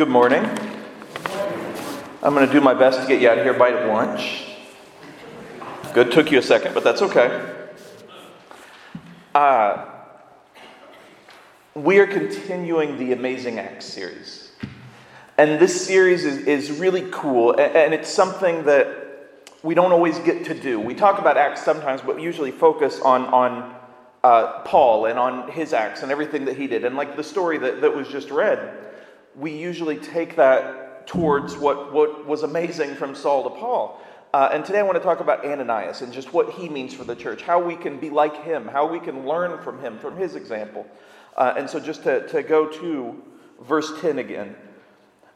Good 0.00 0.08
morning. 0.08 0.42
I'm 2.22 2.32
going 2.32 2.46
to 2.46 2.50
do 2.50 2.62
my 2.62 2.72
best 2.72 3.02
to 3.02 3.06
get 3.06 3.20
you 3.20 3.28
out 3.28 3.36
of 3.36 3.44
here 3.44 3.52
by 3.52 3.84
lunch. 3.84 4.46
Good, 5.92 6.10
took 6.10 6.30
you 6.32 6.38
a 6.38 6.42
second, 6.42 6.72
but 6.72 6.82
that's 6.82 7.02
okay. 7.02 7.68
Uh, 9.34 9.84
we 11.74 11.98
are 11.98 12.06
continuing 12.06 12.96
the 12.96 13.12
Amazing 13.12 13.58
Acts 13.58 13.84
series. 13.84 14.52
And 15.36 15.60
this 15.60 15.86
series 15.86 16.24
is, 16.24 16.46
is 16.46 16.70
really 16.70 17.06
cool, 17.10 17.50
and 17.60 17.92
it's 17.92 18.08
something 18.08 18.64
that 18.64 19.52
we 19.62 19.74
don't 19.74 19.92
always 19.92 20.18
get 20.20 20.46
to 20.46 20.58
do. 20.58 20.80
We 20.80 20.94
talk 20.94 21.18
about 21.18 21.36
Acts 21.36 21.62
sometimes, 21.62 22.00
but 22.00 22.16
we 22.16 22.22
usually 22.22 22.52
focus 22.52 23.02
on, 23.02 23.26
on 23.26 23.74
uh, 24.24 24.60
Paul 24.60 25.04
and 25.04 25.18
on 25.18 25.50
his 25.50 25.74
acts 25.74 26.02
and 26.02 26.10
everything 26.10 26.46
that 26.46 26.56
he 26.56 26.66
did. 26.66 26.86
And 26.86 26.96
like 26.96 27.16
the 27.16 27.24
story 27.24 27.58
that, 27.58 27.82
that 27.82 27.94
was 27.94 28.08
just 28.08 28.30
read, 28.30 28.89
we 29.36 29.52
usually 29.52 29.96
take 29.96 30.36
that 30.36 31.06
towards 31.06 31.56
what, 31.56 31.92
what 31.92 32.26
was 32.26 32.42
amazing 32.42 32.94
from 32.94 33.14
Saul 33.14 33.44
to 33.44 33.50
Paul. 33.50 34.00
Uh, 34.32 34.48
and 34.52 34.64
today 34.64 34.78
I 34.78 34.82
want 34.82 34.96
to 34.96 35.02
talk 35.02 35.20
about 35.20 35.44
Ananias 35.44 36.02
and 36.02 36.12
just 36.12 36.32
what 36.32 36.50
he 36.50 36.68
means 36.68 36.94
for 36.94 37.02
the 37.04 37.16
church, 37.16 37.42
how 37.42 37.60
we 37.60 37.74
can 37.74 37.98
be 37.98 38.10
like 38.10 38.44
him, 38.44 38.68
how 38.68 38.86
we 38.86 39.00
can 39.00 39.26
learn 39.26 39.60
from 39.62 39.80
him, 39.80 39.98
from 39.98 40.16
his 40.16 40.36
example. 40.36 40.86
Uh, 41.36 41.54
and 41.56 41.68
so 41.68 41.80
just 41.80 42.04
to, 42.04 42.26
to 42.28 42.42
go 42.42 42.66
to 42.66 43.20
verse 43.62 43.92
10 44.00 44.18
again. 44.18 44.54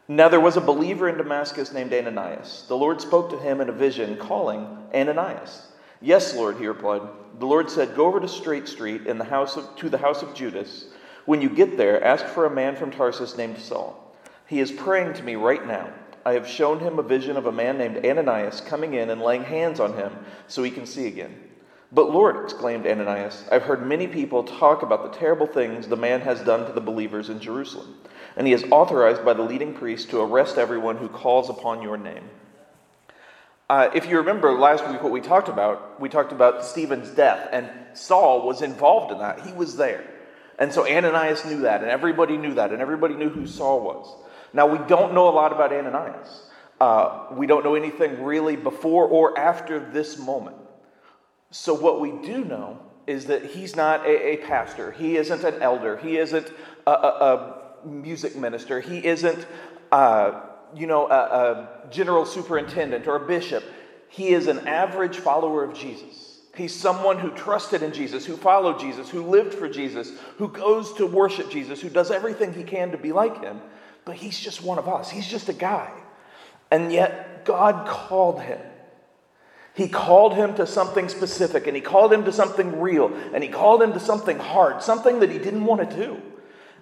Now 0.07 0.29
there 0.29 0.41
was 0.41 0.57
a 0.57 0.61
believer 0.61 1.09
in 1.09 1.17
Damascus 1.17 1.73
named 1.73 1.93
Ananias. 1.93 2.67
The 2.69 2.77
Lord 2.77 3.01
spoke 3.01 3.31
to 3.31 3.39
him 3.39 3.61
in 3.61 3.69
a 3.69 3.73
vision, 3.73 4.17
calling 4.17 4.67
Ananias. 4.95 5.69
Yes, 6.01 6.37
Lord, 6.37 6.59
he 6.59 6.67
replied. 6.67 7.03
The 7.39 7.47
Lord 7.47 7.71
said, 7.71 7.97
Go 7.97 8.07
over 8.07 8.21
to 8.21 8.29
Straight 8.29 8.69
Street 8.69 9.07
in 9.07 9.19
the 9.19 9.25
house 9.25 9.57
of, 9.57 9.75
to 9.77 9.89
the 9.89 9.99
house 9.99 10.23
of 10.23 10.35
Judas 10.35 10.87
when 11.27 11.41
you 11.41 11.49
get 11.49 11.77
there, 11.77 12.03
ask 12.03 12.27
for 12.27 12.47
a 12.47 12.55
man 12.55 12.77
from 12.77 12.91
Tarsus 12.91 13.37
named 13.37 13.59
Saul. 13.59 14.01
He 14.47 14.61
is 14.61 14.71
praying 14.71 15.15
to 15.15 15.23
me 15.23 15.37
right 15.37 15.67
now. 15.67 15.93
I 16.27 16.33
have 16.33 16.49
shown 16.49 16.81
him 16.81 16.99
a 16.99 17.03
vision 17.03 17.37
of 17.37 17.47
a 17.47 17.53
man 17.53 17.77
named 17.77 18.05
Ananias 18.05 18.61
coming 18.63 18.95
in 18.95 19.11
and 19.11 19.21
laying 19.21 19.45
hands 19.45 19.81
on 19.81 19.95
him 19.95 20.13
so 20.49 20.63
he 20.63 20.71
can 20.71 20.87
see 20.87 21.07
again. 21.07 21.35
But 21.93 22.11
Lord, 22.11 22.43
exclaimed 22.43 22.87
Ananias, 22.87 23.45
I've 23.53 23.63
heard 23.63 23.87
many 23.87 24.09
people 24.09 24.43
talk 24.43 24.83
about 24.83 25.05
the 25.05 25.19
terrible 25.19 25.47
things 25.47 25.87
the 25.87 25.97
man 25.97 26.23
has 26.23 26.41
done 26.41 26.67
to 26.67 26.73
the 26.73 26.81
believers 26.81 27.29
in 27.29 27.41
Jerusalem, 27.41 27.95
and 28.37 28.47
he 28.47 28.53
is 28.53 28.65
authorized 28.71 29.25
by 29.25 29.35
the 29.35 29.43
leading 29.43 29.75
priest 29.75 30.11
to 30.11 30.21
arrest 30.21 30.59
everyone 30.59 30.97
who 30.97 31.09
calls 31.09 31.51
upon 31.51 31.83
your 31.83 31.97
name. 31.97 32.25
Uh, 33.71 33.91
if 33.95 34.09
you 34.09 34.19
remember 34.19 34.53
last 34.53 34.87
week 34.89 35.03
what 35.03 35.13
we 35.13 35.21
talked 35.21 35.49
about, 35.49 36.01
we 36.01 36.09
talked 36.09 36.33
about 36.33 36.65
Stephen's 36.65 37.11
death, 37.11 37.49
and 37.53 37.71
Saul 37.93 38.47
was 38.47 38.61
involved 38.61 39.13
in 39.13 39.19
that. 39.19 39.41
He 39.47 39.53
was 39.53 39.77
there. 39.77 40.05
And 40.59 40.73
so 40.73 40.87
Ananias 40.87 41.45
knew 41.45 41.63
that, 41.63 41.83
and 41.83 41.91
everybody 41.91 42.37
knew 42.37 42.55
that, 42.55 42.73
and 42.73 42.81
everybody 42.81 43.15
knew 43.15 43.29
who 43.29 43.47
Saul 43.47 43.81
was. 43.83 44.15
Now, 44.53 44.67
we 44.67 44.79
don't 44.87 45.15
know 45.15 45.29
a 45.29 45.35
lot 45.35 45.53
about 45.53 45.73
Ananias. 45.73 46.43
Uh, 46.81 47.27
we 47.33 47.47
don't 47.47 47.65
know 47.65 47.75
anything 47.75 48.23
really 48.23 48.57
before 48.57 49.07
or 49.07 49.39
after 49.39 49.81
this 49.81 50.19
moment. 50.19 50.57
So, 51.51 51.75
what 51.75 52.01
we 52.01 52.11
do 52.11 52.45
know 52.45 52.79
is 53.07 53.27
that 53.27 53.45
he's 53.45 53.77
not 53.77 54.05
a, 54.07 54.35
a 54.35 54.37
pastor, 54.39 54.93
he 54.93 55.17
isn't 55.17 55.45
an 55.45 55.61
elder, 55.61 55.97
he 55.97 56.19
isn't 56.19 56.51
a, 56.87 56.91
a, 56.91 56.95
a 56.95 57.87
music 57.87 58.37
minister, 58.37 58.81
he 58.81 59.05
isn't, 59.05 59.47
uh, 59.93 60.41
you 60.75 60.87
know, 60.87 61.07
a 61.09 61.89
general 61.91 62.25
superintendent 62.25 63.07
or 63.07 63.17
a 63.17 63.27
bishop. 63.27 63.63
He 64.09 64.29
is 64.29 64.47
an 64.47 64.67
average 64.69 65.19
follower 65.19 65.65
of 65.65 65.75
Jesus. 65.75 66.24
He's 66.57 66.75
someone 66.75 67.19
who 67.19 67.31
trusted 67.31 67.83
in 67.83 67.93
Jesus, 67.93 68.25
who 68.25 68.37
followed 68.37 68.79
Jesus, 68.79 69.11
who 69.11 69.23
lived 69.23 69.55
for 69.55 69.69
Jesus, 69.69 70.13
who 70.39 70.49
goes 70.49 70.93
to 70.95 71.07
worship 71.07 71.51
Jesus, 71.51 71.81
who 71.81 71.89
does 71.89 72.11
everything 72.11 72.53
he 72.53 72.63
can 72.63 72.93
to 72.93 72.99
be 72.99 73.13
like 73.13 73.43
him. 73.43 73.61
But 74.05 74.17
he's 74.17 74.39
just 74.39 74.63
one 74.63 74.79
of 74.79 74.89
us. 74.89 75.11
He's 75.11 75.27
just 75.27 75.49
a 75.49 75.53
guy. 75.53 75.91
And 76.71 76.93
yet, 76.93 77.45
God 77.45 77.89
called 77.89 78.41
him. 78.41 78.61
He 79.75 79.89
called 79.89 80.35
him 80.35 80.55
to 80.55 80.67
something 80.67 81.09
specific, 81.09 81.67
and 81.67 81.75
he 81.75 81.83
called 81.83 82.13
him 82.13 82.25
to 82.25 82.33
something 82.33 82.81
real, 82.81 83.13
and 83.33 83.43
he 83.43 83.49
called 83.49 83.83
him 83.83 83.93
to 83.93 84.01
something 84.01 84.39
hard, 84.39 84.83
something 84.83 85.19
that 85.19 85.31
he 85.31 85.39
didn't 85.39 85.65
want 85.65 85.89
to 85.89 85.97
do. 85.97 86.23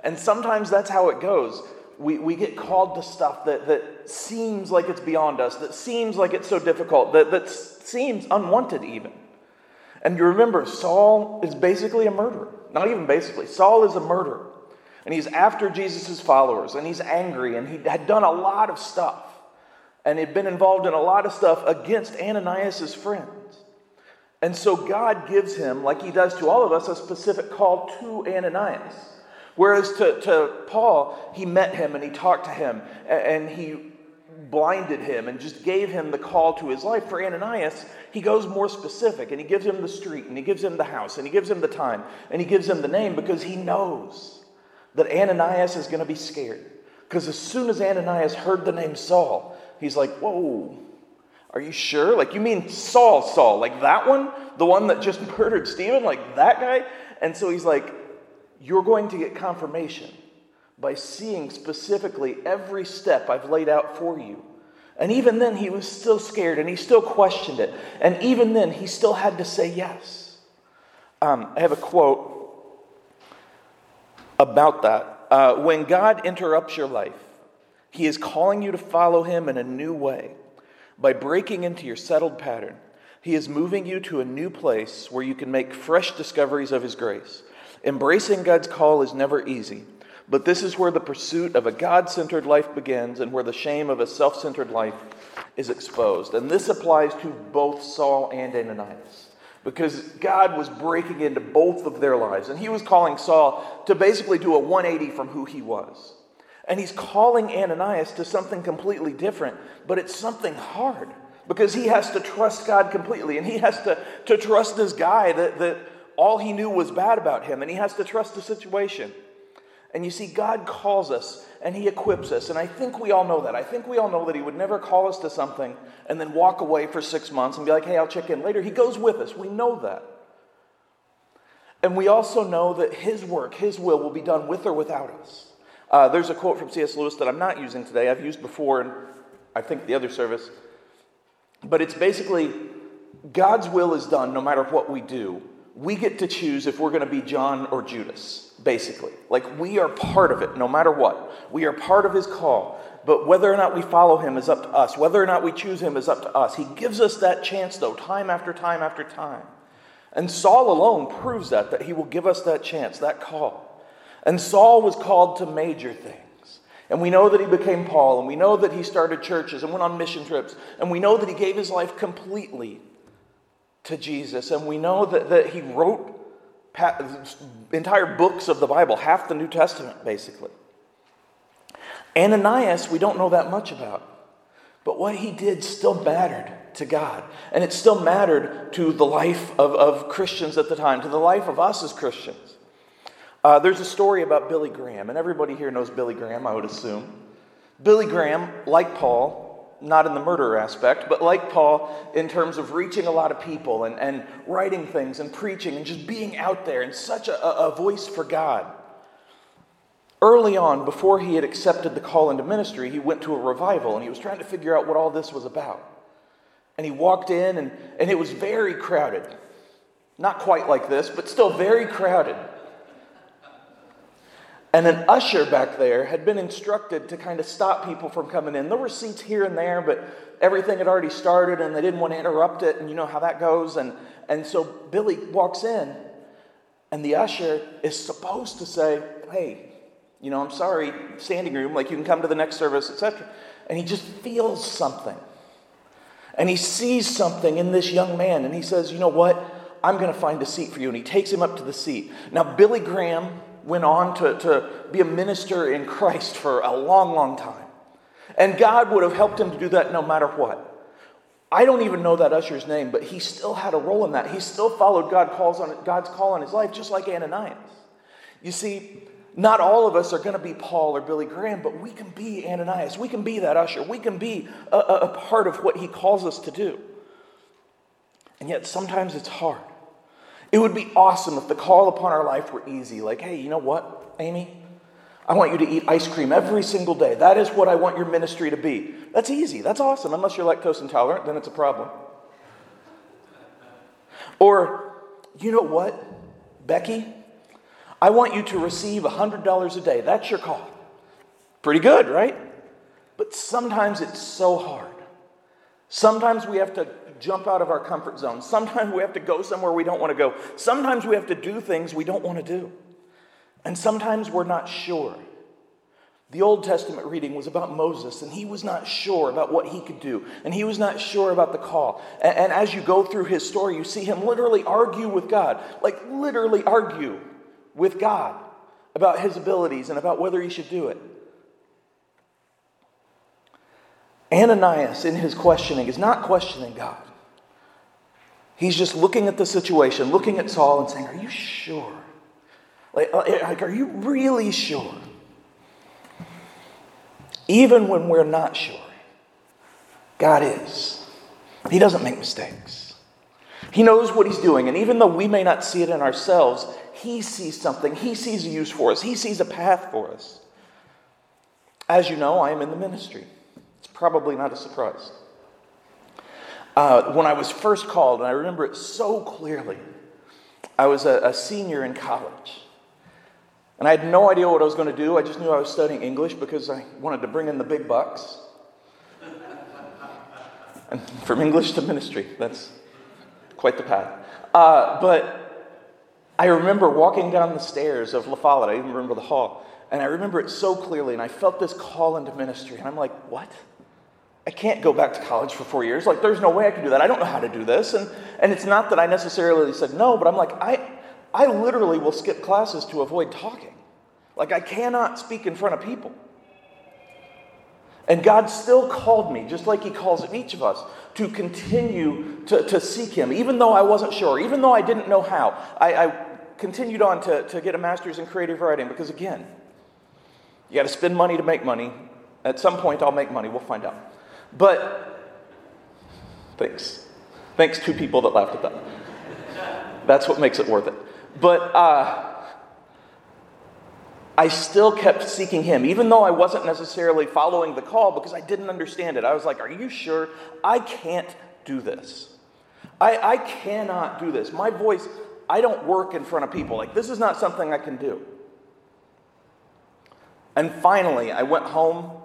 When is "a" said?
12.07-12.11, 13.95-14.01, 18.23-18.31, 20.93-21.01, 26.89-26.97, 71.71-71.77, 79.57-79.65, 84.21-84.25, 91.67-91.73, 94.01-94.07, 104.55-104.59, 136.31-136.35, 193.81-193.85, 203.07-203.11, 207.29-207.45, 207.45-207.75, 213.35-213.39, 250.41-250.47, 255.01-255.05, 256.61-256.73, 263.75-263.77, 274.73-274.79, 274.79-275.09, 291.49-291.53, 299.77-299.81, 358.45-358.49, 359.41-359.45, 364.53-364.57, 371.05-371.21, 371.23-371.35, 417.77-417.79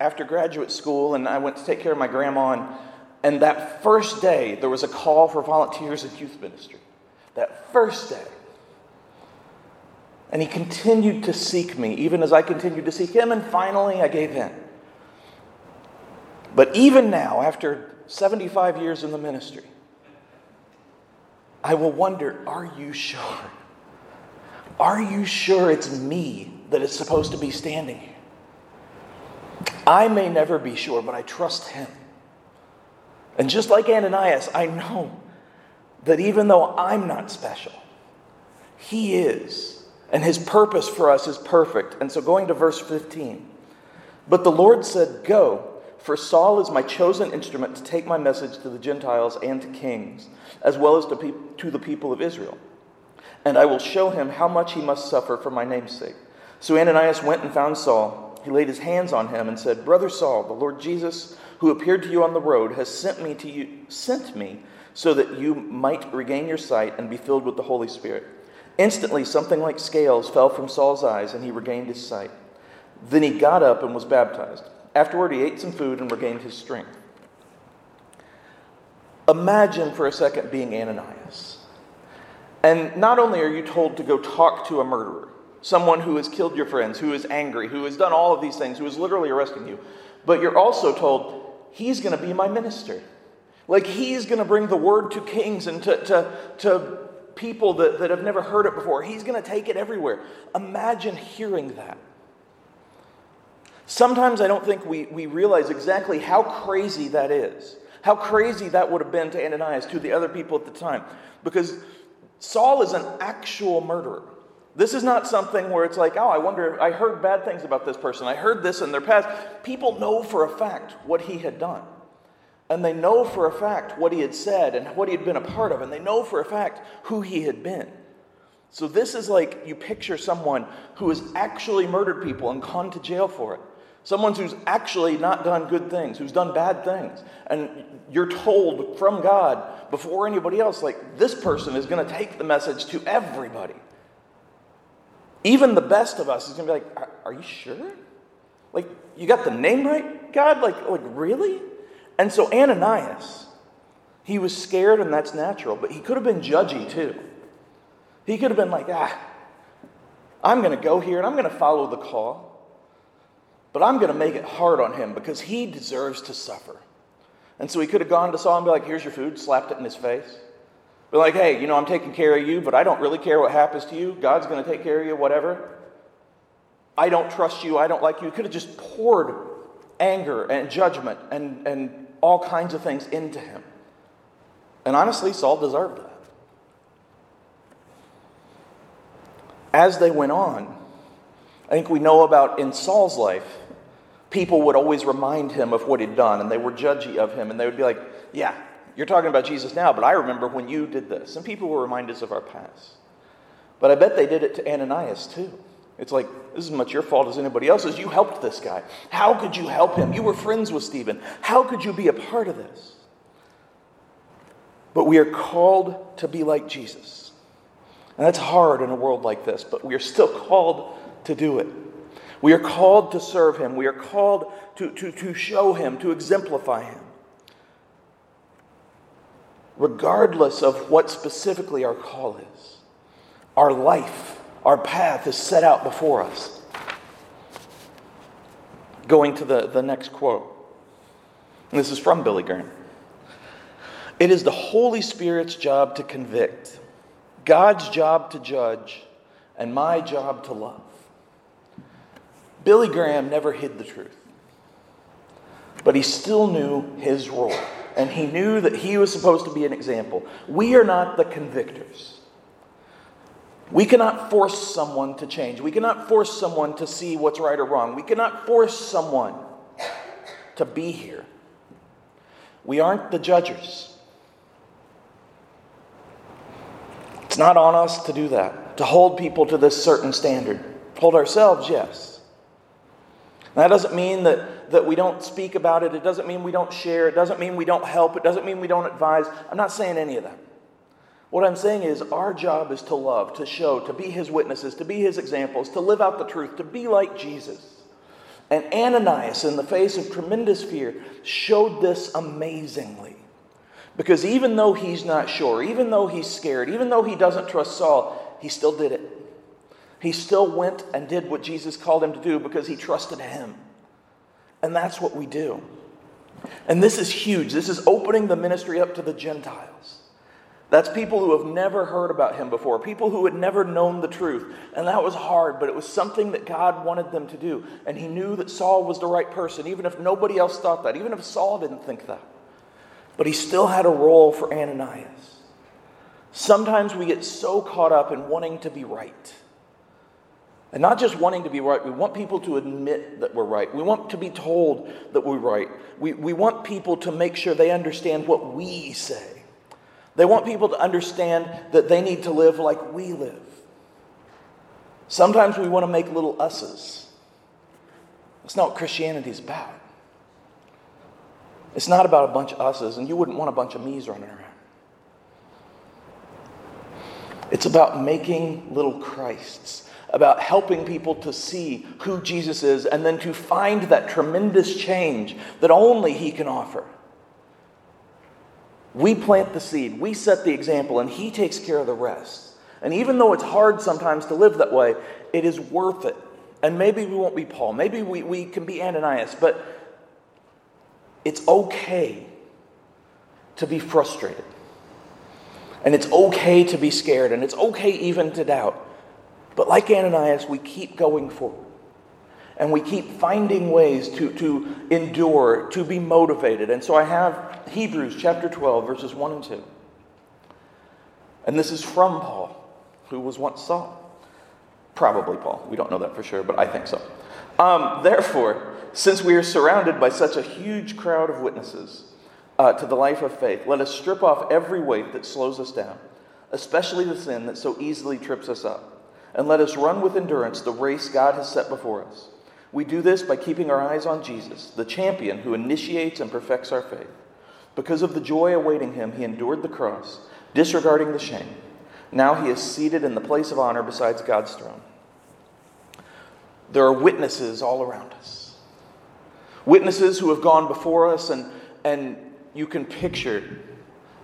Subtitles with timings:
[0.00, 2.52] after graduate school and I went to take care of my grandma.
[2.52, 2.78] And,
[3.22, 6.78] and that first day, there was a call for volunteers in youth ministry.
[7.34, 8.24] That first day.
[10.32, 14.00] And he continued to seek me, even as I continued to seek him, and finally
[14.00, 14.52] I gave in.
[16.54, 19.64] But even now, after 75 years in the ministry,
[21.62, 23.20] I will wonder are you sure?
[24.78, 28.15] Are you sure it's me that is supposed to be standing here?
[29.86, 31.86] I may never be sure, but I trust him.
[33.38, 35.20] And just like Ananias, I know
[36.04, 37.72] that even though I'm not special,
[38.76, 39.84] he is.
[40.10, 41.96] And his purpose for us is perfect.
[42.00, 43.46] And so going to verse 15.
[44.28, 48.58] But the Lord said, Go, for Saul is my chosen instrument to take my message
[48.62, 50.28] to the Gentiles and to kings,
[50.62, 52.56] as well as to, pe- to the people of Israel.
[53.44, 56.14] And I will show him how much he must suffer for my name's sake.
[56.60, 58.25] So Ananias went and found Saul.
[58.46, 62.04] He laid his hands on him and said, Brother Saul, the Lord Jesus, who appeared
[62.04, 64.60] to you on the road, has sent me to you, sent me
[64.94, 68.22] so that you might regain your sight and be filled with the Holy Spirit.
[68.78, 72.30] Instantly, something like scales fell from Saul's eyes, and he regained his sight.
[73.10, 74.62] Then he got up and was baptized.
[74.94, 76.96] Afterward, he ate some food and regained his strength.
[79.28, 81.58] Imagine for a second being Ananias.
[82.62, 85.25] And not only are you told to go talk to a murderer,
[85.66, 88.54] someone who has killed your friends, who is angry, who has done all of these
[88.54, 89.76] things, who is literally arresting you,
[90.24, 93.02] but you're also told, he's going to be my minister.
[93.66, 97.98] Like he's going to bring the word to kings and to, to, to people that,
[97.98, 99.02] that have never heard it before.
[99.02, 100.20] He's going to take it everywhere.
[100.54, 101.98] Imagine hearing that.
[103.86, 107.74] Sometimes I don't think we, we realize exactly how crazy that is.
[108.02, 111.02] How crazy that would have been to Ananias, to the other people at the time.
[111.42, 111.80] Because
[112.38, 114.22] Saul is an actual murderer.
[114.76, 117.86] This is not something where it's like, oh, I wonder, I heard bad things about
[117.86, 118.28] this person.
[118.28, 119.26] I heard this in their past.
[119.62, 121.82] People know for a fact what he had done.
[122.68, 125.36] And they know for a fact what he had said and what he had been
[125.36, 125.80] a part of.
[125.80, 127.88] And they know for a fact who he had been.
[128.70, 130.66] So this is like you picture someone
[130.96, 133.60] who has actually murdered people and gone to jail for it.
[134.04, 137.24] Someone who's actually not done good things, who's done bad things.
[137.46, 137.70] And
[138.10, 142.44] you're told from God before anybody else, like, this person is going to take the
[142.44, 143.74] message to everybody.
[145.46, 147.92] Even the best of us is going to be like, are, are you sure?
[148.72, 150.60] Like, you got the name right, God?
[150.60, 151.60] Like, like, really?
[152.18, 153.46] And so Ananias,
[154.24, 157.14] he was scared, and that's natural, but he could have been judgy too.
[158.26, 159.16] He could have been like, ah,
[160.42, 162.52] I'm going to go here and I'm going to follow the call.
[163.72, 166.80] But I'm going to make it hard on him because he deserves to suffer.
[167.60, 169.70] And so he could have gone to Saul and be like, here's your food, slapped
[169.70, 170.38] it in his face.
[171.10, 173.40] Be like, hey, you know, I'm taking care of you, but I don't really care
[173.40, 174.16] what happens to you.
[174.20, 175.70] God's going to take care of you, whatever.
[176.98, 177.78] I don't trust you.
[177.78, 178.30] I don't like you.
[178.30, 179.34] Could have just poured
[180.00, 183.62] anger and judgment and, and all kinds of things into him.
[184.84, 186.12] And honestly, Saul deserved that.
[189.72, 190.74] As they went on,
[191.68, 193.58] I think we know about in Saul's life,
[194.30, 197.50] people would always remind him of what he'd done, and they were judgy of him,
[197.50, 198.00] and they would be like,
[198.32, 198.54] Yeah,
[198.96, 201.36] you're talking about Jesus now, but I remember when you did this.
[201.36, 202.92] And people will remind us of our past.
[203.78, 205.52] But I bet they did it to Ananias too.
[205.98, 207.98] It's like, this is as much your fault as anybody else's.
[207.98, 208.82] You helped this guy.
[209.10, 210.12] How could you help him?
[210.12, 211.20] You were friends with Stephen.
[211.40, 212.96] How could you be a part of this?
[214.92, 217.32] But we are called to be like Jesus.
[218.16, 221.58] And that's hard in a world like this, but we are still called to do
[221.58, 221.66] it.
[222.40, 223.76] We are called to serve him.
[223.76, 227.00] We are called to, to, to show him, to exemplify him.
[229.76, 232.76] Regardless of what specifically our call is,
[233.56, 236.60] our life, our path is set out before us.
[239.06, 240.52] Going to the, the next quote.
[241.70, 242.70] And this is from Billy Graham.
[244.18, 246.80] It is the Holy Spirit's job to convict,
[247.44, 249.02] God's job to judge,
[249.58, 250.82] and my job to love.
[252.64, 254.16] Billy Graham never hid the truth,
[255.84, 257.56] but he still knew his role,
[257.96, 260.24] and he knew that he was supposed to be an example.
[260.46, 262.20] We are not the convictors.
[263.70, 265.60] We cannot force someone to change.
[265.60, 267.96] We cannot force someone to see what's right or wrong.
[267.96, 269.34] We cannot force someone
[270.56, 271.24] to be here.
[272.64, 273.96] We aren't the judges.
[277.22, 280.62] It's not on us to do that, to hold people to this certain standard.
[280.98, 282.20] Hold ourselves, yes.
[283.54, 285.94] That doesn't mean that, that we don't speak about it.
[285.94, 287.08] It doesn't mean we don't share.
[287.08, 288.16] It doesn't mean we don't help.
[288.16, 289.26] It doesn't mean we don't advise.
[289.50, 290.38] I'm not saying any of that.
[291.30, 294.74] What I'm saying is, our job is to love, to show, to be his witnesses,
[294.76, 297.82] to be his examples, to live out the truth, to be like Jesus.
[298.48, 300.94] And Ananias, in the face of tremendous fear,
[301.24, 303.16] showed this amazingly.
[303.96, 307.76] Because even though he's not sure, even though he's scared, even though he doesn't trust
[307.76, 309.00] Saul, he still did it.
[310.00, 313.54] He still went and did what Jesus called him to do because he trusted him.
[314.62, 315.62] And that's what we do.
[316.68, 317.52] And this is huge.
[317.52, 319.98] This is opening the ministry up to the Gentiles.
[320.68, 324.08] That's people who have never heard about him before, people who had never known the
[324.08, 324.52] truth.
[324.74, 327.64] And that was hard, but it was something that God wanted them to do.
[327.86, 330.96] And he knew that Saul was the right person, even if nobody else thought that,
[330.96, 332.22] even if Saul didn't think that.
[333.16, 335.36] But he still had a role for Ananias.
[336.32, 339.34] Sometimes we get so caught up in wanting to be right.
[340.76, 343.74] And not just wanting to be right, we want people to admit that we're right.
[343.74, 345.70] We want to be told that we're right.
[345.98, 349.42] We, we want people to make sure they understand what we say.
[350.16, 353.40] They want people to understand that they need to live like we live.
[355.08, 357.06] Sometimes we want to make little us's.
[358.42, 359.72] That's not what Christianity is about.
[361.74, 364.10] It's not about a bunch of us's, and you wouldn't want a bunch of me's
[364.10, 364.42] running around.
[367.50, 373.18] It's about making little Christs, about helping people to see who Jesus is and then
[373.18, 376.84] to find that tremendous change that only He can offer.
[378.94, 382.52] We plant the seed, we set the example, and He takes care of the rest.
[382.82, 384.94] And even though it's hard sometimes to live that way,
[385.32, 386.16] it is worth it.
[386.62, 389.62] And maybe we won't be Paul, maybe we, we can be Ananias, but
[391.24, 392.26] it's okay
[393.56, 394.44] to be frustrated.
[395.84, 398.82] And it's okay to be scared, and it's okay even to doubt.
[399.56, 401.64] But like Ananias, we keep going forward.
[402.58, 406.70] And we keep finding ways to, to endure, to be motivated.
[406.70, 409.64] And so I have Hebrews chapter 12, verses 1 and 2.
[411.46, 412.68] And this is from Paul,
[413.08, 414.02] who was once Saul.
[414.94, 415.66] Probably Paul.
[415.68, 417.00] We don't know that for sure, but I think so.
[417.58, 422.04] Um, Therefore, since we are surrounded by such a huge crowd of witnesses
[422.58, 425.70] uh, to the life of faith, let us strip off every weight that slows us
[425.70, 425.98] down,
[426.50, 428.95] especially the sin that so easily trips us up,
[429.36, 432.28] and let us run with endurance the race God has set before us.
[432.72, 436.72] We do this by keeping our eyes on Jesus, the champion who initiates and perfects
[436.72, 437.06] our faith.
[437.76, 440.20] Because of the joy awaiting him, he endured the cross,
[440.54, 441.54] disregarding the shame.
[442.10, 444.80] Now he is seated in the place of honor beside God's throne.
[446.72, 448.56] There are witnesses all around us.
[449.66, 451.52] Witnesses who have gone before us, and,
[451.84, 452.16] and
[452.54, 453.60] you can picture.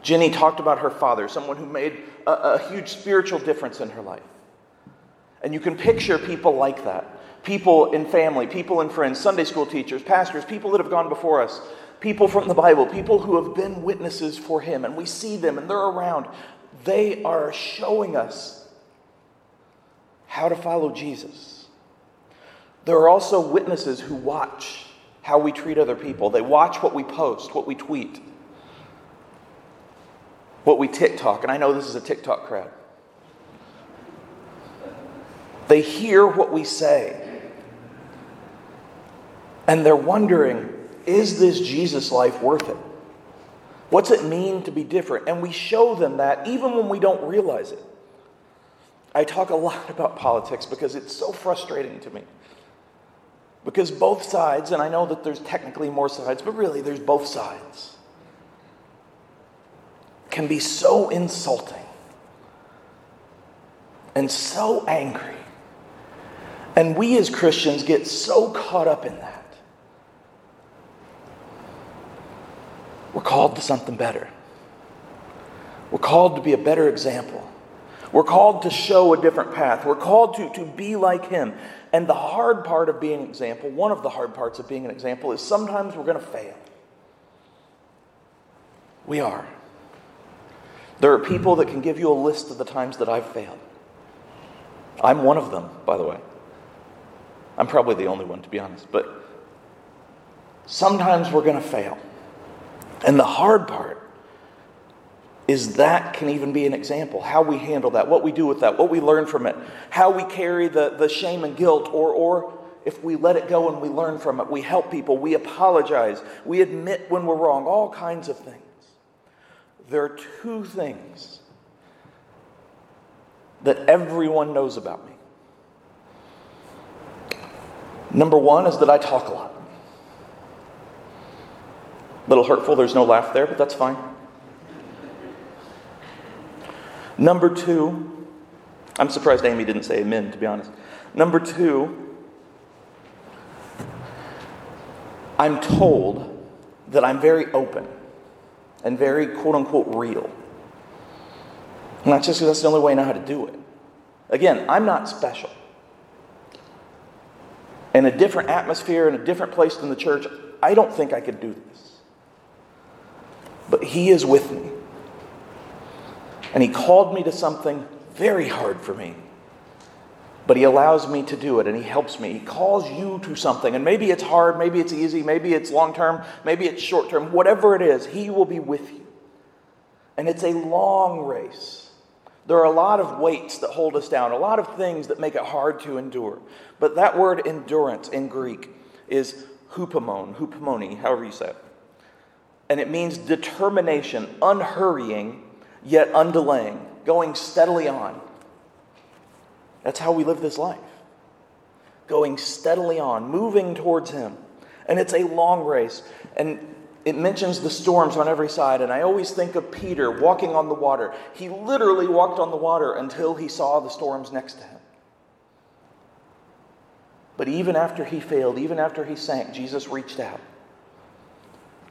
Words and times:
Jenny 0.02 0.30
talked 0.30 0.58
about 0.58 0.78
her 0.78 0.90
father, 0.90 1.28
someone 1.28 1.58
who 1.58 1.66
made 1.66 2.02
a, 2.26 2.32
a 2.32 2.68
huge 2.70 2.88
spiritual 2.88 3.38
difference 3.38 3.80
in 3.80 3.90
her 3.90 4.02
life. 4.02 4.22
And 5.42 5.52
you 5.52 5.60
can 5.60 5.76
picture 5.76 6.18
people 6.18 6.54
like 6.54 6.84
that 6.84 7.06
people 7.42 7.92
in 7.92 8.06
family, 8.06 8.46
people 8.46 8.80
in 8.80 8.88
friends, 8.88 9.18
Sunday 9.18 9.44
school 9.44 9.66
teachers, 9.66 10.02
pastors, 10.02 10.44
people 10.44 10.70
that 10.70 10.80
have 10.80 10.90
gone 10.90 11.08
before 11.08 11.42
us, 11.42 11.60
people 12.00 12.28
from 12.28 12.48
the 12.48 12.54
Bible, 12.54 12.86
people 12.86 13.18
who 13.18 13.42
have 13.42 13.54
been 13.54 13.82
witnesses 13.82 14.38
for 14.38 14.60
Him, 14.60 14.84
and 14.84 14.96
we 14.96 15.06
see 15.06 15.36
them 15.36 15.58
and 15.58 15.68
they're 15.68 15.76
around. 15.76 16.26
They 16.84 17.22
are 17.24 17.52
showing 17.52 18.16
us 18.16 18.68
how 20.26 20.48
to 20.48 20.56
follow 20.56 20.92
Jesus. 20.92 21.66
There 22.84 22.96
are 22.96 23.08
also 23.08 23.40
witnesses 23.40 24.00
who 24.00 24.14
watch 24.14 24.86
how 25.22 25.38
we 25.38 25.52
treat 25.52 25.78
other 25.78 25.94
people, 25.94 26.30
they 26.30 26.40
watch 26.40 26.82
what 26.82 26.94
we 26.94 27.04
post, 27.04 27.54
what 27.54 27.66
we 27.66 27.76
tweet, 27.76 28.20
what 30.64 30.78
we 30.78 30.88
TikTok, 30.88 31.42
and 31.42 31.52
I 31.52 31.58
know 31.58 31.72
this 31.72 31.86
is 31.86 31.94
a 31.94 32.00
TikTok 32.00 32.46
crowd. 32.46 32.70
They 35.72 35.80
hear 35.80 36.26
what 36.26 36.52
we 36.52 36.64
say. 36.64 37.40
And 39.66 39.86
they're 39.86 39.96
wondering 39.96 40.68
is 41.06 41.40
this 41.40 41.60
Jesus 41.60 42.12
life 42.12 42.42
worth 42.42 42.68
it? 42.68 42.76
What's 43.88 44.10
it 44.10 44.22
mean 44.22 44.64
to 44.64 44.70
be 44.70 44.84
different? 44.84 45.30
And 45.30 45.40
we 45.40 45.50
show 45.50 45.94
them 45.94 46.18
that 46.18 46.46
even 46.46 46.76
when 46.76 46.90
we 46.90 47.00
don't 47.00 47.26
realize 47.26 47.72
it. 47.72 47.82
I 49.14 49.24
talk 49.24 49.48
a 49.48 49.54
lot 49.54 49.88
about 49.88 50.16
politics 50.16 50.66
because 50.66 50.94
it's 50.94 51.16
so 51.16 51.32
frustrating 51.32 52.00
to 52.00 52.10
me. 52.10 52.20
Because 53.64 53.90
both 53.90 54.22
sides, 54.24 54.72
and 54.72 54.82
I 54.82 54.90
know 54.90 55.06
that 55.06 55.24
there's 55.24 55.40
technically 55.40 55.88
more 55.88 56.10
sides, 56.10 56.42
but 56.42 56.54
really 56.54 56.82
there's 56.82 57.00
both 57.00 57.26
sides, 57.26 57.96
can 60.28 60.48
be 60.48 60.58
so 60.58 61.08
insulting 61.08 61.86
and 64.14 64.30
so 64.30 64.84
angry. 64.84 65.36
And 66.74 66.96
we 66.96 67.18
as 67.18 67.28
Christians 67.28 67.82
get 67.82 68.06
so 68.06 68.50
caught 68.50 68.88
up 68.88 69.04
in 69.04 69.16
that. 69.18 69.42
We're 73.12 73.22
called 73.22 73.56
to 73.56 73.62
something 73.62 73.96
better. 73.96 74.28
We're 75.90 75.98
called 75.98 76.36
to 76.36 76.42
be 76.42 76.54
a 76.54 76.58
better 76.58 76.88
example. 76.88 77.46
We're 78.10 78.24
called 78.24 78.62
to 78.62 78.70
show 78.70 79.12
a 79.14 79.20
different 79.20 79.54
path. 79.54 79.84
We're 79.84 79.96
called 79.96 80.36
to, 80.36 80.50
to 80.54 80.64
be 80.64 80.96
like 80.96 81.28
Him. 81.28 81.52
And 81.92 82.06
the 82.06 82.14
hard 82.14 82.64
part 82.64 82.88
of 82.88 83.00
being 83.00 83.20
an 83.22 83.28
example, 83.28 83.68
one 83.70 83.92
of 83.92 84.02
the 84.02 84.08
hard 84.08 84.34
parts 84.34 84.58
of 84.58 84.68
being 84.68 84.84
an 84.84 84.90
example, 84.90 85.32
is 85.32 85.40
sometimes 85.40 85.94
we're 85.94 86.04
going 86.04 86.18
to 86.18 86.24
fail. 86.24 86.56
We 89.06 89.20
are. 89.20 89.46
There 91.00 91.12
are 91.12 91.18
people 91.18 91.56
that 91.56 91.68
can 91.68 91.80
give 91.80 91.98
you 91.98 92.10
a 92.10 92.14
list 92.14 92.50
of 92.50 92.58
the 92.58 92.64
times 92.64 92.98
that 92.98 93.08
I've 93.08 93.26
failed. 93.26 93.58
I'm 95.02 95.24
one 95.24 95.36
of 95.36 95.50
them, 95.50 95.68
by 95.84 95.96
the 95.96 96.04
way. 96.04 96.18
I'm 97.56 97.66
probably 97.66 97.94
the 97.94 98.06
only 98.06 98.24
one, 98.24 98.42
to 98.42 98.48
be 98.48 98.58
honest. 98.58 98.90
But 98.90 99.26
sometimes 100.66 101.30
we're 101.30 101.42
going 101.42 101.60
to 101.60 101.68
fail. 101.68 101.98
And 103.04 103.18
the 103.18 103.24
hard 103.24 103.68
part 103.68 103.98
is 105.48 105.74
that 105.74 106.14
can 106.14 106.28
even 106.28 106.52
be 106.52 106.66
an 106.66 106.72
example. 106.72 107.20
How 107.20 107.42
we 107.42 107.58
handle 107.58 107.90
that, 107.90 108.08
what 108.08 108.22
we 108.22 108.32
do 108.32 108.46
with 108.46 108.60
that, 108.60 108.78
what 108.78 108.90
we 108.90 109.00
learn 109.00 109.26
from 109.26 109.46
it, 109.46 109.56
how 109.90 110.10
we 110.10 110.24
carry 110.24 110.68
the, 110.68 110.90
the 110.90 111.08
shame 111.08 111.44
and 111.44 111.56
guilt, 111.56 111.90
or, 111.92 112.10
or 112.10 112.58
if 112.84 113.02
we 113.02 113.16
let 113.16 113.36
it 113.36 113.48
go 113.48 113.68
and 113.68 113.80
we 113.80 113.88
learn 113.88 114.18
from 114.18 114.40
it, 114.40 114.50
we 114.50 114.62
help 114.62 114.90
people, 114.90 115.18
we 115.18 115.34
apologize, 115.34 116.22
we 116.44 116.60
admit 116.60 117.10
when 117.10 117.26
we're 117.26 117.36
wrong, 117.36 117.66
all 117.66 117.90
kinds 117.90 118.28
of 118.28 118.38
things. 118.38 118.58
There 119.88 120.04
are 120.04 120.18
two 120.42 120.64
things 120.64 121.40
that 123.62 123.78
everyone 123.88 124.54
knows 124.54 124.76
about 124.76 125.06
me. 125.06 125.11
Number 128.12 128.36
one 128.36 128.66
is 128.66 128.78
that 128.78 128.90
I 128.90 128.98
talk 128.98 129.28
a 129.28 129.32
lot. 129.32 129.54
A 132.26 132.28
little 132.28 132.44
hurtful, 132.44 132.76
there's 132.76 132.94
no 132.94 133.04
laugh 133.04 133.32
there, 133.32 133.46
but 133.46 133.58
that's 133.58 133.74
fine. 133.74 133.96
Number 137.18 137.52
two, 137.54 138.26
I'm 138.98 139.08
surprised 139.08 139.44
Amy 139.44 139.64
didn't 139.64 139.84
say 139.84 140.00
amen, 140.00 140.30
to 140.32 140.38
be 140.38 140.46
honest. 140.46 140.70
Number 141.14 141.40
two, 141.40 142.14
I'm 145.38 145.60
told 145.60 146.28
that 146.88 147.04
I'm 147.04 147.20
very 147.20 147.50
open 147.52 147.88
and 148.84 148.98
very 148.98 149.26
quote 149.26 149.54
unquote 149.54 149.86
real. 149.94 150.30
Not 152.04 152.22
just 152.22 152.40
because 152.40 152.48
that's 152.48 152.62
the 152.62 152.68
only 152.68 152.80
way 152.80 152.92
I 152.92 152.94
know 152.96 153.04
how 153.04 153.12
to 153.12 153.24
do 153.24 153.46
it. 153.46 153.54
Again, 154.28 154.64
I'm 154.68 154.84
not 154.84 155.08
special. 155.08 155.50
In 157.94 158.06
a 158.06 158.16
different 158.16 158.48
atmosphere, 158.48 159.08
in 159.08 159.14
a 159.14 159.24
different 159.24 159.52
place 159.52 159.76
than 159.76 159.90
the 159.90 159.96
church, 159.96 160.26
I 160.62 160.74
don't 160.74 160.92
think 160.92 161.12
I 161.12 161.20
could 161.20 161.40
do 161.40 161.54
this. 161.68 161.96
But 163.68 163.84
He 163.84 164.10
is 164.10 164.24
with 164.24 164.50
me. 164.50 164.70
And 166.54 166.62
He 166.62 166.68
called 166.68 167.14
me 167.14 167.22
to 167.24 167.32
something 167.32 167.86
very 168.14 168.48
hard 168.48 168.80
for 168.80 168.94
me. 168.94 169.14
But 170.46 170.56
He 170.56 170.64
allows 170.64 171.08
me 171.08 171.22
to 171.24 171.36
do 171.36 171.60
it 171.60 171.66
and 171.66 171.76
He 171.76 171.82
helps 171.82 172.18
me. 172.18 172.32
He 172.32 172.40
calls 172.40 172.90
you 172.90 173.20
to 173.24 173.36
something. 173.36 173.74
And 173.74 173.84
maybe 173.84 174.10
it's 174.10 174.22
hard, 174.22 174.58
maybe 174.58 174.80
it's 174.80 174.92
easy, 174.92 175.22
maybe 175.22 175.54
it's 175.54 175.70
long 175.70 175.94
term, 175.94 176.22
maybe 176.44 176.66
it's 176.66 176.82
short 176.82 177.10
term. 177.10 177.32
Whatever 177.32 177.76
it 177.76 177.82
is, 177.82 178.06
He 178.06 178.30
will 178.30 178.44
be 178.44 178.60
with 178.60 178.90
you. 178.90 179.06
And 180.16 180.28
it's 180.28 180.42
a 180.42 180.52
long 180.52 181.20
race. 181.20 181.81
There 182.46 182.58
are 182.58 182.64
a 182.64 182.70
lot 182.70 182.98
of 182.98 183.18
weights 183.18 183.58
that 183.58 183.70
hold 183.70 183.94
us 183.94 184.08
down, 184.08 184.32
a 184.32 184.36
lot 184.36 184.58
of 184.58 184.76
things 184.76 185.08
that 185.08 185.20
make 185.20 185.34
it 185.34 185.42
hard 185.42 185.80
to 185.80 185.96
endure. 185.96 186.40
But 186.80 186.96
that 186.96 187.16
word 187.16 187.46
endurance 187.46 188.08
in 188.08 188.28
Greek 188.28 188.70
is 189.06 189.46
hupomone, 189.70 190.34
hupomone, 190.34 190.98
however 190.98 191.24
you 191.24 191.32
say 191.32 191.50
it. 191.50 191.56
And 192.68 192.80
it 192.80 192.90
means 192.90 193.18
determination, 193.18 194.28
unhurrying, 194.40 195.42
yet 195.84 196.12
undelaying, 196.12 196.80
going 197.04 197.34
steadily 197.34 197.86
on. 197.86 198.20
That's 199.82 199.98
how 199.98 200.12
we 200.12 200.24
live 200.24 200.40
this 200.40 200.58
life. 200.58 200.78
Going 202.06 202.38
steadily 202.38 202.98
on, 202.98 203.30
moving 203.30 203.74
towards 203.74 204.10
Him. 204.10 204.36
And 204.86 204.98
it's 204.98 205.12
a 205.12 205.24
long 205.24 205.64
race. 205.64 206.02
And 206.36 206.74
it 207.04 207.16
mentions 207.16 207.60
the 207.60 207.70
storms 207.70 208.16
on 208.16 208.28
every 208.28 208.48
side, 208.48 208.80
and 208.80 208.92
I 208.92 209.02
always 209.02 209.32
think 209.32 209.56
of 209.56 209.72
Peter 209.72 210.10
walking 210.10 210.50
on 210.50 210.68
the 210.68 210.74
water. 210.74 211.12
He 211.34 211.48
literally 211.48 212.06
walked 212.06 212.38
on 212.38 212.50
the 212.50 212.56
water 212.56 212.94
until 212.94 213.34
he 213.34 213.48
saw 213.48 213.80
the 213.80 213.88
storms 213.88 214.30
next 214.30 214.54
to 214.54 214.64
him. 214.64 214.78
But 217.36 217.48
even 217.48 217.74
after 217.74 218.04
he 218.04 218.20
failed, 218.20 218.58
even 218.58 218.78
after 218.78 219.04
he 219.04 219.16
sank, 219.16 219.52
Jesus 219.52 219.88
reached 219.88 220.20
out. 220.20 220.40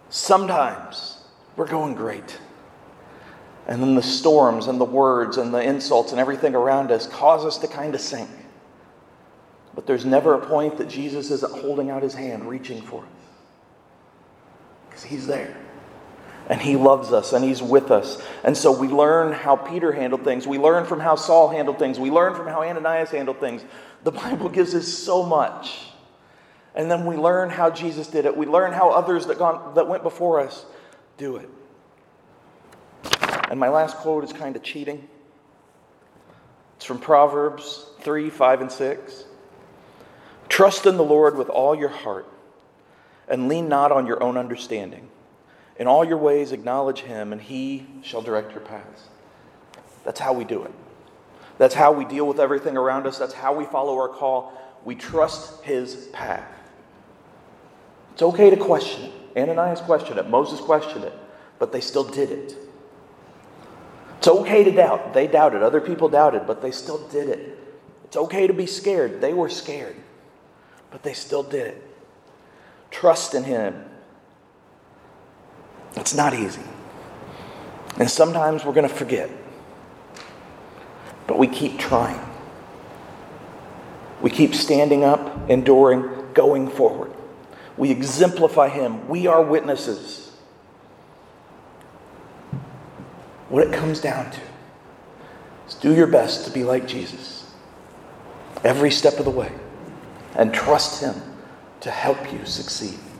Sometimes 0.09 1.23
we're 1.55 1.67
going 1.67 1.95
great. 1.95 2.39
And 3.67 3.81
then 3.81 3.95
the 3.95 4.03
storms 4.03 4.67
and 4.67 4.79
the 4.79 4.85
words 4.85 5.37
and 5.37 5.53
the 5.53 5.61
insults 5.61 6.11
and 6.11 6.19
everything 6.21 6.55
around 6.55 6.91
us 6.91 7.05
cause 7.07 7.45
us 7.45 7.57
to 7.59 7.67
kind 7.67 7.95
of 7.95 8.01
sink. 8.01 8.29
But 9.75 9.87
there's 9.87 10.05
never 10.05 10.35
a 10.35 10.45
point 10.45 10.77
that 10.77 10.89
Jesus 10.89 11.31
isn't 11.31 11.51
holding 11.51 11.89
out 11.89 12.03
his 12.03 12.13
hand, 12.13 12.47
reaching 12.47 12.81
for 12.81 13.03
us. 13.03 13.20
He's 15.03 15.27
there. 15.27 15.55
And 16.49 16.59
he 16.59 16.75
loves 16.75 17.13
us 17.13 17.33
and 17.33 17.45
he's 17.45 17.61
with 17.61 17.91
us. 17.91 18.21
And 18.43 18.57
so 18.57 18.77
we 18.77 18.87
learn 18.87 19.31
how 19.31 19.55
Peter 19.55 19.91
handled 19.91 20.23
things. 20.23 20.45
We 20.45 20.57
learn 20.57 20.85
from 20.85 20.99
how 20.99 21.15
Saul 21.15 21.49
handled 21.49 21.79
things. 21.79 21.99
We 21.99 22.11
learn 22.11 22.35
from 22.35 22.47
how 22.47 22.61
Ananias 22.63 23.11
handled 23.11 23.39
things. 23.39 23.63
The 24.03 24.11
Bible 24.11 24.49
gives 24.49 24.73
us 24.75 24.87
so 24.87 25.23
much. 25.23 25.87
And 26.73 26.89
then 26.89 27.05
we 27.05 27.15
learn 27.15 27.49
how 27.49 27.69
Jesus 27.69 28.07
did 28.07 28.25
it. 28.25 28.35
We 28.35 28.45
learn 28.45 28.73
how 28.73 28.89
others 28.89 29.27
that, 29.27 29.37
gone, 29.37 29.75
that 29.75 29.87
went 29.87 30.03
before 30.03 30.39
us 30.39 30.65
do 31.17 31.37
it. 31.37 31.49
And 33.49 33.59
my 33.59 33.69
last 33.69 33.97
quote 33.97 34.23
is 34.23 34.31
kind 34.31 34.55
of 34.55 34.63
cheating. 34.63 35.07
It's 36.77 36.85
from 36.85 36.99
Proverbs 36.99 37.85
3 38.01 38.29
5 38.29 38.61
and 38.61 38.71
6. 38.71 39.25
Trust 40.49 40.85
in 40.85 40.97
the 40.97 41.03
Lord 41.03 41.37
with 41.37 41.49
all 41.49 41.75
your 41.75 41.89
heart 41.89 42.30
and 43.27 43.47
lean 43.47 43.69
not 43.69 43.91
on 43.91 44.05
your 44.05 44.21
own 44.21 44.37
understanding. 44.37 45.09
In 45.77 45.87
all 45.87 46.03
your 46.03 46.17
ways, 46.17 46.51
acknowledge 46.51 47.01
him, 47.01 47.31
and 47.31 47.41
he 47.41 47.85
shall 48.03 48.21
direct 48.21 48.51
your 48.51 48.61
paths. 48.61 49.03
That's 50.03 50.19
how 50.19 50.33
we 50.33 50.43
do 50.43 50.63
it. 50.63 50.71
That's 51.57 51.75
how 51.75 51.91
we 51.91 52.05
deal 52.05 52.27
with 52.27 52.39
everything 52.39 52.77
around 52.77 53.07
us. 53.07 53.17
That's 53.17 53.33
how 53.33 53.53
we 53.53 53.65
follow 53.65 53.95
our 53.95 54.09
call. 54.09 54.53
We 54.83 54.95
trust 54.95 55.63
his 55.63 56.07
path. 56.11 56.47
It's 58.13 58.21
okay 58.21 58.49
to 58.49 58.57
question 58.57 59.05
it. 59.05 59.37
Ananias 59.37 59.81
questioned 59.81 60.19
it. 60.19 60.27
Moses 60.29 60.59
questioned 60.59 61.03
it. 61.03 61.13
But 61.59 61.71
they 61.71 61.81
still 61.81 62.03
did 62.03 62.31
it. 62.31 62.55
It's 64.17 64.27
okay 64.27 64.63
to 64.63 64.71
doubt. 64.71 65.13
They 65.13 65.27
doubted. 65.27 65.63
Other 65.63 65.81
people 65.81 66.09
doubted, 66.09 66.45
but 66.45 66.61
they 66.61 66.71
still 66.71 67.07
did 67.07 67.29
it. 67.29 67.57
It's 68.03 68.17
okay 68.17 68.45
to 68.45 68.53
be 68.53 68.65
scared. 68.65 69.21
They 69.21 69.33
were 69.33 69.49
scared, 69.49 69.95
but 70.91 71.01
they 71.01 71.13
still 71.13 71.43
did 71.43 71.67
it. 71.67 71.90
Trust 72.91 73.33
in 73.33 73.43
him. 73.43 73.85
It's 75.95 76.13
not 76.13 76.33
easy. 76.33 76.61
And 77.97 78.09
sometimes 78.09 78.63
we're 78.63 78.73
going 78.73 78.87
to 78.87 78.93
forget. 78.93 79.29
But 81.27 81.37
we 81.37 81.47
keep 81.47 81.79
trying. 81.79 82.19
We 84.21 84.29
keep 84.29 84.53
standing 84.53 85.03
up, 85.03 85.49
enduring, 85.49 86.33
going 86.33 86.69
forward. 86.69 87.11
We 87.77 87.89
exemplify 87.89 88.69
Him. 88.69 89.07
We 89.07 89.27
are 89.27 89.41
witnesses. 89.41 90.31
What 93.49 93.67
it 93.67 93.73
comes 93.73 93.99
down 93.99 94.31
to 94.31 94.41
is 95.67 95.75
do 95.75 95.93
your 95.93 96.07
best 96.07 96.45
to 96.45 96.51
be 96.51 96.63
like 96.63 96.87
Jesus 96.87 97.51
every 98.63 98.91
step 98.91 99.17
of 99.17 99.25
the 99.25 99.31
way 99.31 99.51
and 100.35 100.53
trust 100.53 101.01
Him 101.01 101.15
to 101.81 101.91
help 101.91 102.31
you 102.31 102.45
succeed. 102.45 103.10